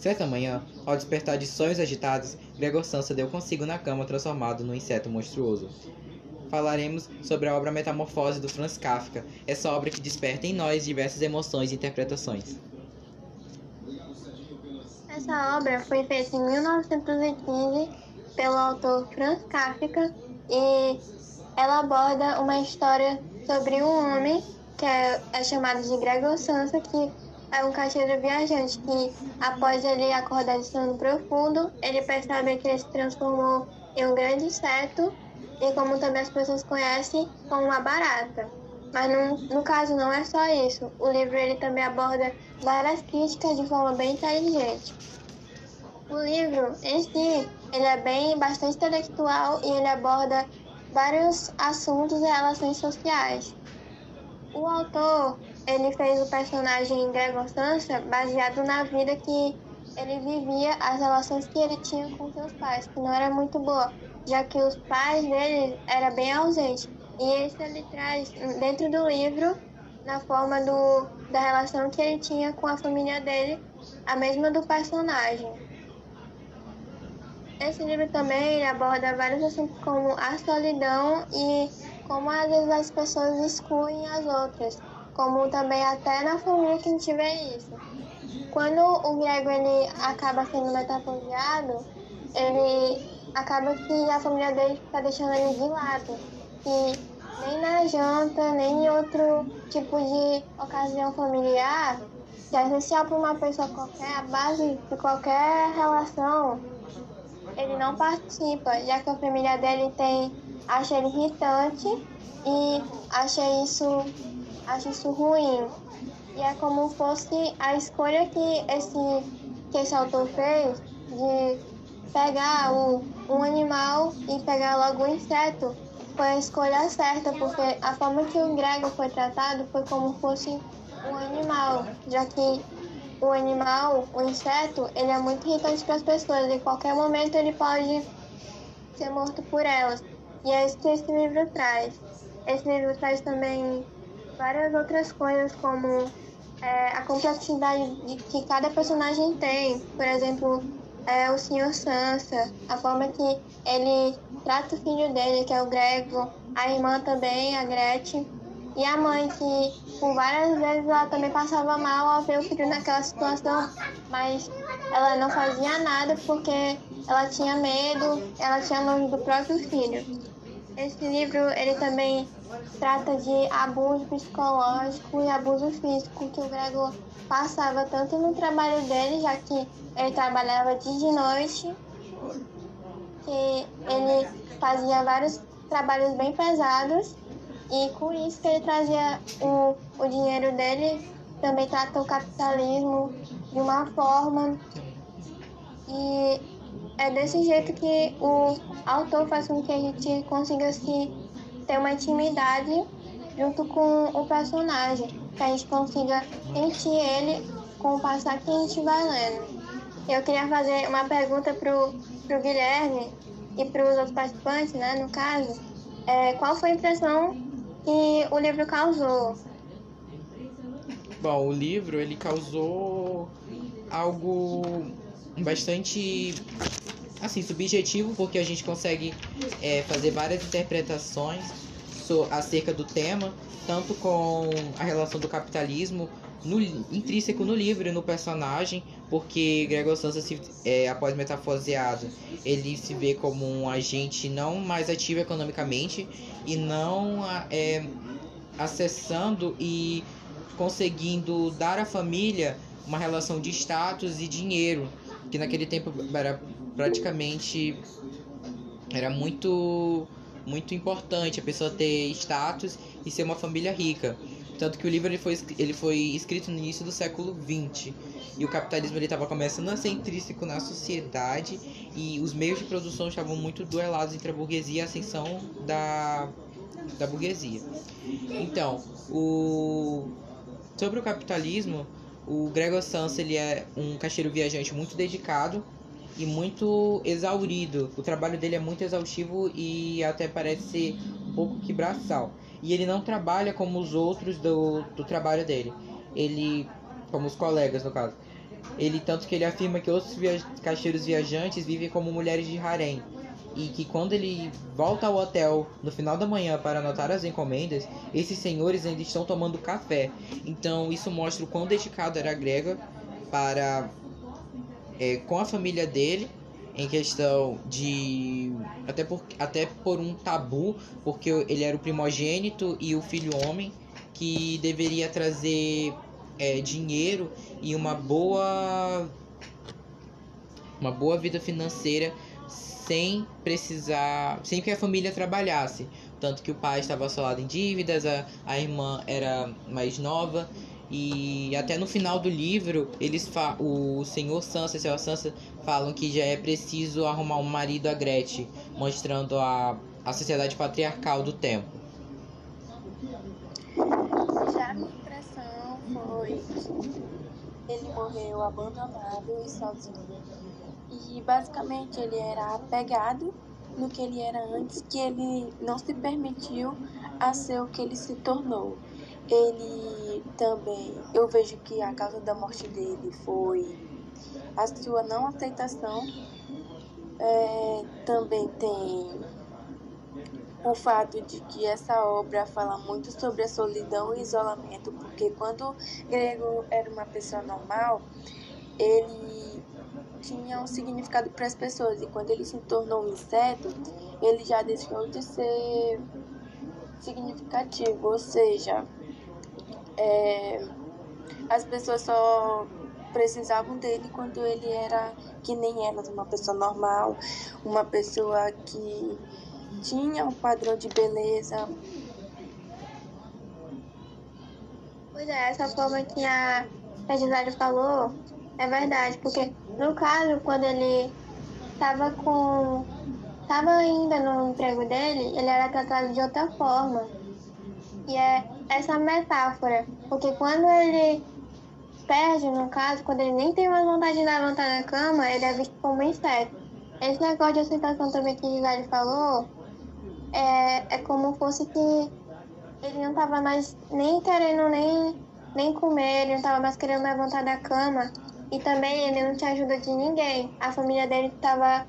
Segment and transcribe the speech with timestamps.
[0.00, 4.74] Certa manhã, ao despertar de sonhos agitados, Gregor Sansa deu consigo na cama transformado num
[4.74, 5.68] inseto monstruoso.
[6.48, 11.20] Falaremos sobre a obra Metamorfose do Franz Kafka, essa obra que desperta em nós diversas
[11.20, 12.56] emoções e interpretações.
[15.14, 17.90] Essa obra foi feita em 1915
[18.34, 20.14] pelo autor Franz Kafka
[20.48, 20.98] e
[21.58, 24.42] ela aborda uma história sobre um homem
[24.78, 30.12] que é, é chamado de Gregor Sansa, que é um caixeiro viajante que, após ele
[30.12, 35.12] acordar de sono profundo, ele percebe que ele se transformou em um grande inseto
[35.60, 38.48] e como também as pessoas conhecem, como uma barata.
[38.92, 40.90] Mas no, no caso não é só isso.
[40.98, 44.94] O livro ele também aborda várias críticas de forma bem inteligente.
[46.08, 50.44] O livro em si, ele é bem bastante intelectual e ele aborda
[50.92, 53.54] vários assuntos e relações sociais.
[54.52, 55.38] O autor,
[55.70, 59.58] ele fez o personagem Gregor Sansa baseado na vida que
[59.96, 63.92] ele vivia, as relações que ele tinha com seus pais, que não era muito boa,
[64.26, 66.88] já que os pais dele eram bem ausentes.
[67.18, 69.56] E isso ele traz dentro do livro,
[70.04, 73.62] na forma do, da relação que ele tinha com a família dele,
[74.06, 75.52] a mesma do personagem.
[77.60, 81.68] Esse livro também aborda vários assuntos como a solidão e
[82.04, 84.82] como às vezes as pessoas excluem as outras,
[85.20, 87.70] como também até na família que a gente vê isso.
[88.50, 91.84] Quando o Grego ele acaba sendo metaforizado,
[92.34, 96.16] ele acaba que a família dele está deixando ele de lado.
[96.64, 102.00] E nem na janta, nem em outro tipo de ocasião familiar,
[102.48, 106.58] que é essencial para uma pessoa qualquer, a base de qualquer relação
[107.58, 110.32] ele não participa, já que a família dele tem
[110.66, 111.88] acha ele irritante
[112.46, 114.04] e acha isso
[114.66, 115.68] acha isso ruim.
[116.36, 121.58] E é como fosse a escolha que esse que esse autor fez de
[122.12, 125.74] pegar o, um animal e pegar logo o inseto
[126.16, 130.50] foi a escolha certa, porque a forma que o grego foi tratado foi como fosse
[130.50, 132.64] um animal, já que
[133.20, 136.50] o animal, o inseto, ele é muito irritante para as pessoas.
[136.50, 138.02] Em qualquer momento ele pode
[138.96, 140.02] ser morto por elas.
[140.44, 142.00] E é isso que esse livro traz.
[142.46, 143.84] Esse livro traz também
[144.40, 146.10] várias outras coisas, como
[146.62, 149.78] é, a complexidade de que cada personagem tem.
[149.78, 150.64] Por exemplo,
[151.06, 151.74] é, o Sr.
[151.74, 157.00] Sansa, a forma que ele trata o filho dele, que é o Grego, a irmã
[157.00, 158.26] também, a Gretchen
[158.74, 162.66] e a mãe, que por várias vezes ela também passava mal ao ver o filho
[162.66, 163.68] naquela situação,
[164.08, 164.50] mas
[164.90, 170.18] ela não fazia nada porque ela tinha medo, ela tinha nojo do próprio filho.
[170.78, 172.26] Esse livro ele também
[172.78, 176.92] trata de abuso psicológico e abuso físico que o Gregor
[177.28, 181.74] passava tanto no trabalho dele, já que ele trabalhava dia de noite,
[183.24, 184.28] que ele
[184.58, 187.14] fazia vários trabalhos bem pesados
[187.70, 191.08] e com isso que ele trazia o, o dinheiro dele,
[191.40, 193.12] também trata o capitalismo
[193.52, 194.58] de uma forma.
[195.88, 196.40] E
[196.98, 198.56] é desse jeito que o
[198.86, 201.12] autor faz com que a gente consiga se
[201.70, 202.84] ter uma intimidade
[203.38, 206.20] junto com o personagem, que a gente consiga
[206.52, 207.46] sentir ele
[207.78, 209.60] com o passar que a gente vai lendo.
[210.08, 211.94] Eu queria fazer uma pergunta pro,
[212.26, 213.08] pro Guilherme
[213.56, 215.60] e para os outros participantes, né, no caso.
[216.08, 217.36] É, qual foi a impressão
[217.84, 219.38] que o livro causou?
[221.22, 223.28] Bom, o livro ele causou
[223.92, 224.86] algo
[225.38, 226.34] bastante
[227.20, 229.14] assim subjetivo porque a gente consegue
[229.62, 231.44] é, fazer várias interpretações
[232.06, 233.34] so, acerca do tema,
[233.66, 236.08] tanto com a relação do capitalismo
[236.44, 242.08] no, intrínseco no livro e no personagem, porque Gregor Samsa, se, é, após metafoseado,
[242.44, 246.08] ele se vê como um agente não mais ativo economicamente
[246.46, 247.84] e não é,
[248.58, 250.02] acessando e
[250.56, 252.56] conseguindo dar à família
[252.86, 254.88] uma relação de status e dinheiro,
[255.30, 256.40] que naquele tempo era
[256.76, 257.76] praticamente
[258.92, 260.06] era muito
[260.46, 264.16] muito importante a pessoa ter status e ser uma família rica.
[264.58, 267.94] Tanto que o livro ele foi, ele foi escrito no início do século XX.
[268.36, 271.58] E o capitalismo estava começando a ser intrínseco na sociedade
[271.94, 276.28] e os meios de produção estavam muito duelados entre a burguesia e a ascensão da,
[276.98, 277.62] da burguesia.
[278.28, 280.08] Então, o,
[280.76, 281.86] sobre o capitalismo,
[282.26, 285.64] o Gregor Samsa ele é um caixeiro viajante muito dedicado
[286.16, 287.92] e muito exaurido.
[287.96, 292.36] O trabalho dele é muito exaustivo e até parece um pouco que braçal.
[292.62, 295.78] E ele não trabalha como os outros do, do trabalho dele.
[296.14, 296.74] Ele,
[297.10, 298.16] como os colegas no caso.
[298.76, 300.14] ele tanto que ele afirma que outros
[300.62, 303.08] caixeiros viajantes vivem como mulheres de harém
[303.54, 307.88] e que quando ele volta ao hotel no final da manhã para anotar as encomendas,
[308.12, 310.14] esses senhores ainda estão tomando café.
[310.44, 312.78] Então isso mostra o quão dedicado era Gregor
[313.30, 313.99] para
[315.00, 316.28] é, com a família dele
[316.76, 318.52] em questão de
[318.86, 323.72] até por, até por um tabu porque ele era o primogênito e o filho homem
[324.14, 325.94] que deveria trazer
[326.38, 329.08] é, dinheiro e uma boa
[330.80, 332.12] uma boa vida financeira
[332.90, 335.86] sem precisar, sem que a família trabalhasse.
[336.18, 340.50] Tanto que o pai estava assolado em dívidas, a, a irmã era mais nova.
[340.90, 345.32] E até no final do livro, eles fa o senhor Sansa e a senhora Sansa
[345.64, 351.22] falam que já é preciso arrumar um marido a Gretchen, mostrando a, a sociedade patriarcal
[351.22, 351.68] do tempo.
[354.52, 356.42] Já a minha impressão foi
[357.70, 359.94] ele morreu abandonado e sozinho.
[360.90, 363.32] E basicamente ele era apegado
[363.78, 366.76] no que ele era antes, que ele não se permitiu
[367.20, 368.76] a ser o que ele se tornou.
[369.28, 370.09] Ele
[370.40, 373.78] também, eu vejo que a causa da morte dele foi
[374.56, 376.02] a sua não aceitação.
[377.18, 379.20] É, também tem
[380.64, 385.76] o fato de que essa obra fala muito sobre a solidão e isolamento, porque quando
[386.08, 388.00] Grego era uma pessoa normal,
[388.78, 389.62] ele
[390.22, 393.68] tinha um significado para as pessoas, e quando ele se tornou um inseto,
[394.22, 396.00] ele já deixou de ser
[396.98, 398.86] significativo, ou seja,
[399.96, 400.66] é,
[401.48, 402.66] as pessoas só
[403.12, 407.16] precisavam dele quando ele era que nem elas, uma pessoa normal,
[407.64, 409.18] uma pessoa que
[409.82, 411.68] tinha um padrão de beleza.
[415.12, 416.66] Pois é, essa forma que a,
[417.10, 418.12] Gisele falou
[418.58, 421.12] é verdade, porque no caso, quando ele
[421.72, 422.84] estava com.
[423.42, 427.06] estava ainda no emprego dele, ele era tratado de outra forma.
[428.06, 431.22] E é essa metáfora, porque quando ele
[432.06, 435.52] perde, no caso, quando ele nem tem mais vontade de levantar da cama, ele é
[435.52, 436.56] visto como inseto.
[437.00, 439.48] Esse negócio de aceitação também que Gisele falou,
[440.32, 442.10] é, é como fosse que
[442.82, 445.16] ele não tava mais nem querendo nem,
[445.54, 448.12] nem comer, ele não tava mais querendo levantar da cama.
[448.52, 450.52] E também ele não tinha ajuda de ninguém.
[450.60, 451.86] A família dele tava,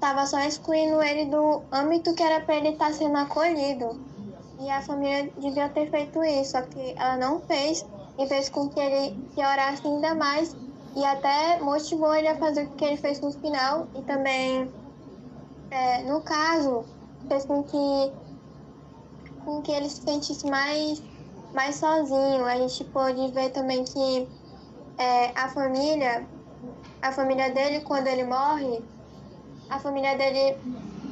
[0.00, 4.13] tava só excluindo ele do âmbito que era para ele estar tá sendo acolhido.
[4.58, 7.84] E a família devia ter feito isso, só que ela não fez
[8.18, 10.56] e fez com que ele piorasse ainda mais
[10.96, 14.72] e até motivou ele a fazer o que ele fez no final e também
[15.70, 16.84] é, no caso
[17.28, 18.12] fez com que,
[19.44, 21.02] com que ele se sentisse mais,
[21.52, 22.44] mais sozinho.
[22.44, 24.28] A gente pôde ver também que
[24.98, 26.28] é, a família,
[27.02, 28.84] a família dele, quando ele morre,
[29.68, 30.60] a família dele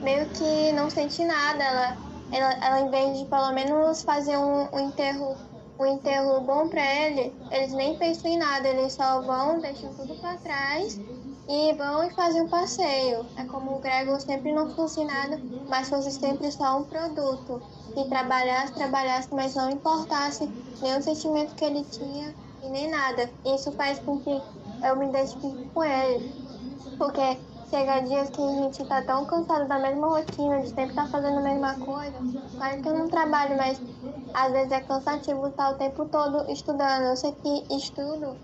[0.01, 1.65] meio que não sente nada.
[1.65, 5.37] Ela, ela, ela em vez de pelo menos fazer um, um enterro
[5.79, 10.15] um enterro bom para ele, eles nem pensam em nada, eles só vão, deixam tudo
[10.21, 11.01] para trás
[11.49, 13.27] e vão e fazem um passeio.
[13.37, 17.61] É como o Gregor sempre não fosse nada, mas fosse sempre só um produto.
[17.95, 20.49] Que trabalhasse, trabalhasse, mas não importasse
[20.81, 23.29] nenhum sentimento que ele tinha e nem nada.
[23.45, 24.41] Isso faz com que
[24.83, 26.33] eu me identifique com ele.
[26.97, 27.39] Porque
[27.73, 31.09] chega dias que a gente tá tão cansado da mesma rotina, de sempre estar tá
[31.09, 32.19] fazendo a mesma coisa.
[32.55, 33.81] Claro que eu não trabalho, mas
[34.35, 37.05] às vezes é cansativo estar o tempo todo estudando.
[37.05, 38.37] Eu sei que estudo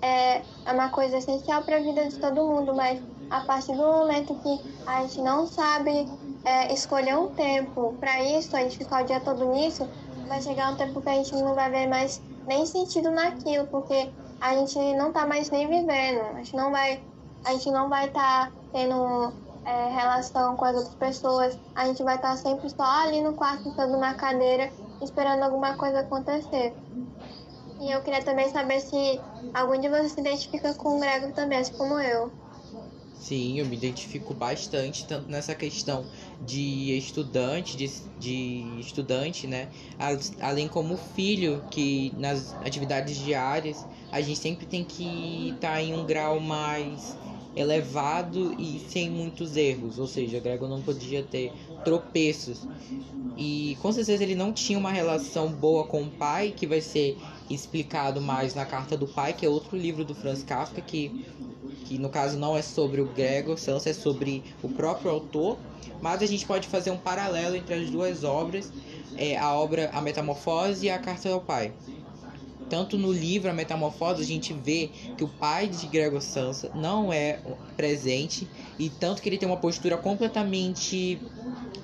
[0.00, 0.40] é,
[0.72, 4.60] uma coisa essencial para a vida de todo mundo, mas a partir do momento que
[4.86, 6.08] a gente não sabe
[6.44, 9.88] é, escolher um tempo para isso, a gente ficar o dia todo nisso,
[10.28, 14.12] vai chegar um tempo que a gente não vai ver mais nem sentido naquilo, porque
[14.40, 17.02] a gente não tá mais nem vivendo, a gente não vai,
[17.44, 19.32] a gente não vai estar tá tendo
[19.64, 23.32] é, relação com as outras pessoas, a gente vai estar tá sempre só ali no
[23.32, 24.70] quarto, sentado na cadeira,
[25.02, 26.76] esperando alguma coisa acontecer.
[27.80, 29.22] E eu queria também saber se
[29.54, 32.30] algum de vocês se identifica com o Grego também, assim como eu.
[33.14, 36.06] Sim, eu me identifico bastante, tanto nessa questão
[36.38, 39.70] de estudante, de, de estudante, né?
[40.38, 45.94] Além como filho, que nas atividades diárias a gente sempre tem que estar tá em
[45.94, 47.16] um grau mais
[47.56, 51.50] elevado e sem muitos erros, ou seja, Gregor não podia ter
[51.82, 52.68] tropeços.
[53.36, 57.16] E com certeza ele não tinha uma relação boa com o pai, que vai ser
[57.48, 61.24] explicado mais na Carta do Pai, que é outro livro do Franz Kafka, que,
[61.86, 65.56] que no caso não é sobre o Gregor Samsa, é sobre o próprio autor,
[66.02, 68.70] mas a gente pode fazer um paralelo entre as duas obras,
[69.16, 71.72] é, a obra A Metamorfose e a Carta ao Pai.
[72.68, 77.12] Tanto no livro A Metamorfose a gente vê que o pai de Gregor Sansa não
[77.12, 77.38] é
[77.76, 81.20] presente e tanto que ele tem uma postura completamente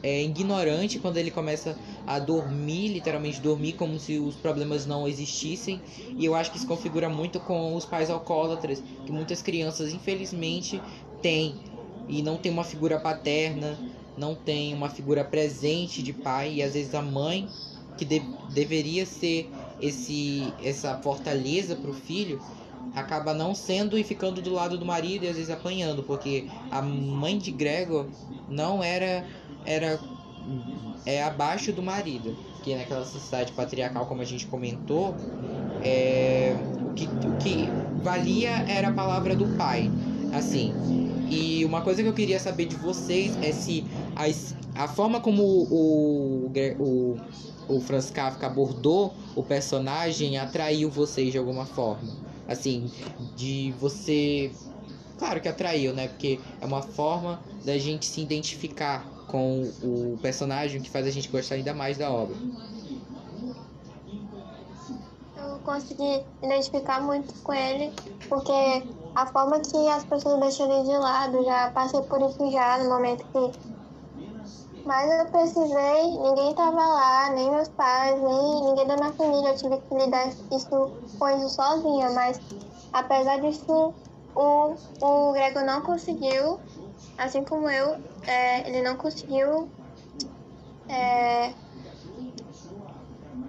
[0.02, 5.80] é, ignorante quando ele começa a dormir, literalmente dormir como se os problemas não existissem.
[6.18, 10.82] E eu acho que isso configura muito com os pais alcoólatras, que muitas crianças infelizmente
[11.20, 11.54] têm
[12.08, 13.78] e não tem uma figura paterna,
[14.16, 17.48] não tem uma figura presente de pai e às vezes a mãe
[17.96, 18.20] que de
[18.52, 19.50] deveria ser
[19.82, 22.40] esse essa fortaleza para o filho
[22.94, 26.80] acaba não sendo e ficando do lado do marido e às vezes apanhando, porque a
[26.80, 28.06] mãe de Gregor
[28.48, 29.26] não era
[29.64, 29.98] era
[31.04, 35.16] é abaixo do marido, que naquela sociedade patriarcal, como a gente comentou,
[35.80, 39.92] é, o, que, o que valia era a palavra do pai,
[40.32, 40.72] assim.
[41.30, 43.84] E uma coisa que eu queria saber de vocês é se
[44.16, 47.20] a, a forma como o, o, o,
[47.68, 52.08] o Franz Kafka abordou o personagem atraiu vocês de alguma forma.
[52.46, 52.90] Assim,
[53.36, 54.50] de você.
[55.18, 56.08] Claro que atraiu, né?
[56.08, 61.28] Porque é uma forma da gente se identificar com o personagem que faz a gente
[61.28, 62.36] gostar ainda mais da obra.
[65.36, 67.92] Eu consegui identificar muito com ele,
[68.28, 68.82] porque
[69.14, 72.90] a forma que as pessoas deixam ele de lado, já passei por isso já no
[72.90, 73.72] momento que
[74.84, 79.50] mas eu precisei, ninguém estava lá, nem meus pais, nem ninguém da minha família.
[79.50, 80.90] Eu tive que lidar isso,
[81.20, 82.40] com isso sozinha, mas
[82.92, 83.94] apesar disso,
[84.34, 86.58] o, o Grego não conseguiu
[87.16, 89.70] assim como eu, é, ele não conseguiu
[90.88, 91.54] é,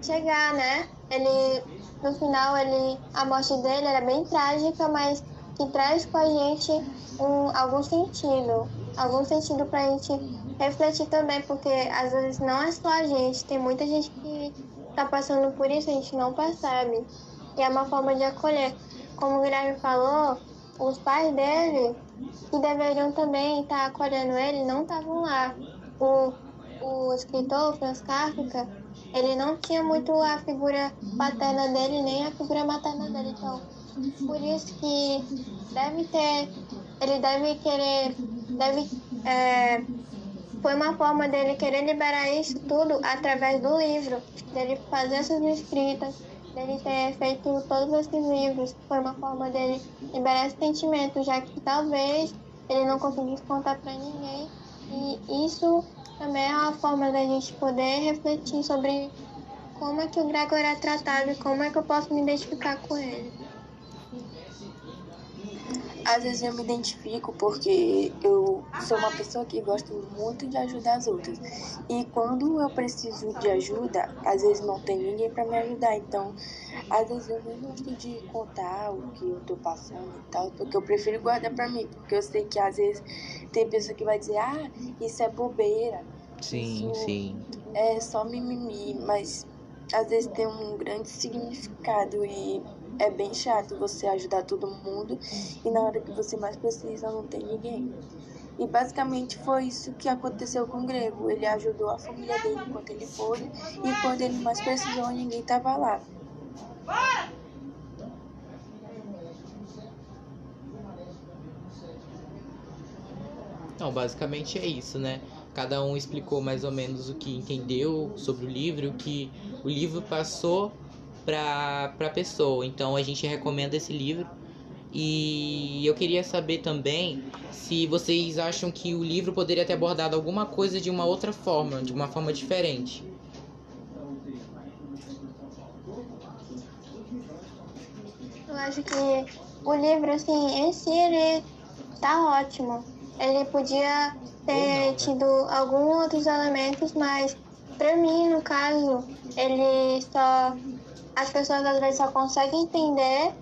[0.02, 0.88] chegar, né?
[1.10, 1.64] Ele,
[2.02, 5.22] no final, ele, a morte dele era bem trágica, mas
[5.56, 6.72] que traz com a gente
[7.20, 10.12] um, algum sentido, algum sentido pra gente
[10.58, 14.52] refletir também, porque às vezes não é só a gente, tem muita gente que
[14.94, 17.04] tá passando por isso, a gente não percebe.
[17.56, 18.74] E é uma forma de acolher.
[19.16, 20.38] Como o Guilherme falou,
[20.78, 21.96] os pais dele,
[22.50, 25.54] que deveriam também estar acolhendo ele, não estavam lá.
[26.00, 26.32] O,
[26.80, 28.68] o escritor, Franz Kafka,
[29.12, 33.30] ele não tinha muito a figura paterna dele, nem a figura materna dele.
[33.30, 33.60] Então,
[34.26, 35.24] por isso que
[35.72, 36.48] deve ter,
[37.00, 38.14] ele deve querer,
[38.50, 38.88] deve,
[39.24, 39.82] é,
[40.60, 44.20] foi uma forma dele querer liberar isso tudo através do livro,
[44.52, 46.14] dele fazer essas escritas,
[46.54, 49.80] dele ter feito todos esses livros, foi uma forma dele
[50.12, 52.34] liberar esse sentimento, já que talvez
[52.68, 54.48] ele não conseguisse contar para ninguém.
[55.28, 55.84] E isso
[56.18, 59.10] também é uma forma da gente poder refletir sobre
[59.78, 62.76] como é que o Gregor é tratado e como é que eu posso me identificar
[62.76, 63.43] com ele.
[66.04, 70.96] Às vezes eu me identifico porque eu sou uma pessoa que gosta muito de ajudar
[70.96, 71.38] as outras.
[71.88, 75.96] E quando eu preciso de ajuda, às vezes não tem ninguém para me ajudar.
[75.96, 76.34] Então,
[76.90, 80.76] às vezes eu nem gosto de contar o que eu tô passando e tal, porque
[80.76, 83.02] eu prefiro guardar para mim, porque eu sei que às vezes
[83.50, 84.70] tem pessoa que vai dizer: "Ah,
[85.00, 86.04] isso é bobeira".
[86.40, 87.36] Sim, isso sim.
[87.74, 89.46] É só mimimi, mas
[89.92, 92.62] às vezes tem um grande significado e
[92.98, 95.18] é bem chato você ajudar todo mundo
[95.64, 97.94] e na hora que você mais precisa não tem ninguém.
[98.58, 101.30] E basicamente foi isso que aconteceu com o Grego.
[101.30, 103.50] Ele ajudou a família dele enquanto ele pôde
[103.82, 106.06] e quando ele mais precisou ninguém estava lá.
[113.74, 115.24] Então, basicamente é isso, né?
[115.52, 119.32] Cada um explicou mais ou menos o que entendeu sobre o livro, o que
[119.62, 120.83] o livro passou
[121.24, 122.64] para a pessoa.
[122.66, 124.26] Então a gente recomenda esse livro.
[124.92, 130.46] E eu queria saber também se vocês acham que o livro poderia ter abordado alguma
[130.46, 133.02] coisa de uma outra forma, de uma forma diferente.
[138.46, 138.94] Eu acho que
[139.64, 141.42] o livro, assim, em si, ele
[142.00, 142.84] tá ótimo.
[143.18, 144.16] Ele podia
[144.46, 144.92] ter não, né?
[144.94, 147.36] tido alguns outros elementos, mas
[147.78, 149.04] pra mim, no caso,
[149.36, 150.56] ele só
[151.16, 153.32] as pessoas às vezes só conseguem entender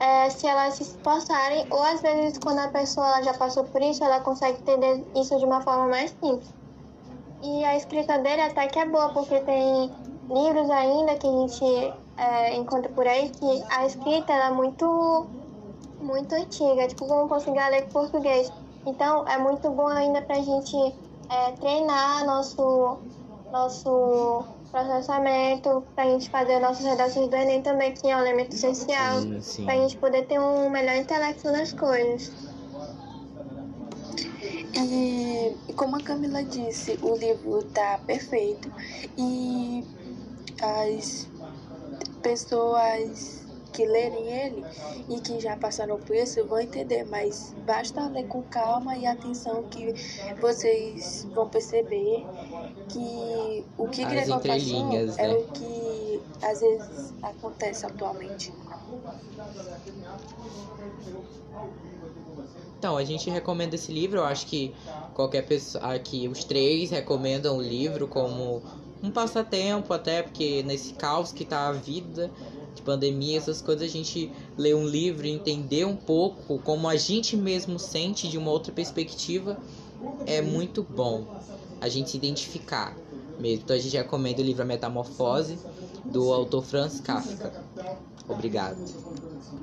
[0.00, 4.04] é, se elas se esforçarem, ou às vezes quando a pessoa já passou por isso,
[4.04, 6.52] ela consegue entender isso de uma forma mais simples.
[7.42, 9.92] E a escrita dele até que é boa, porque tem
[10.28, 15.26] livros ainda que a gente é, encontra por aí que a escrita é muito,
[16.00, 18.52] muito antiga, tipo como conseguir ler português.
[18.84, 20.76] Então é muito bom ainda pra gente
[21.30, 22.98] é, treinar nosso,
[23.52, 24.44] nosso
[24.76, 29.22] processamento, para a gente fazer nossas redações do Enem também, que é um elemento essencial,
[29.64, 32.30] para a gente poder ter um melhor intelecto nas coisas.
[34.74, 38.70] E como a Camila disse, o livro tá perfeito
[39.16, 39.82] e
[40.60, 41.26] as
[42.22, 43.45] pessoas
[43.76, 44.64] que lerem ele
[45.10, 49.64] e que já passaram por isso vão entender, mas basta ler com calma e atenção
[49.64, 49.92] que
[50.40, 52.24] vocês vão perceber
[52.88, 55.34] que o que As Gregor passou é né?
[55.34, 58.52] o que às vezes acontece atualmente.
[62.78, 64.18] Então, a gente recomenda esse livro.
[64.18, 64.74] Eu acho que
[65.14, 65.94] qualquer pessoa.
[65.94, 68.62] Aqui, os três recomendam o livro como
[69.02, 72.30] um passatempo, até porque nesse caos que tá a vida,
[72.76, 76.96] de pandemia, essas coisas, a gente lê um livro e entender um pouco como a
[76.96, 79.58] gente mesmo sente de uma outra perspectiva
[80.26, 81.26] é muito bom.
[81.80, 82.96] A gente se identificar
[83.40, 83.62] mesmo.
[83.64, 85.58] Então, a gente recomenda o livro A Metamorfose,
[86.04, 87.64] do autor Franz Kafka.
[88.28, 88.78] Obrigado.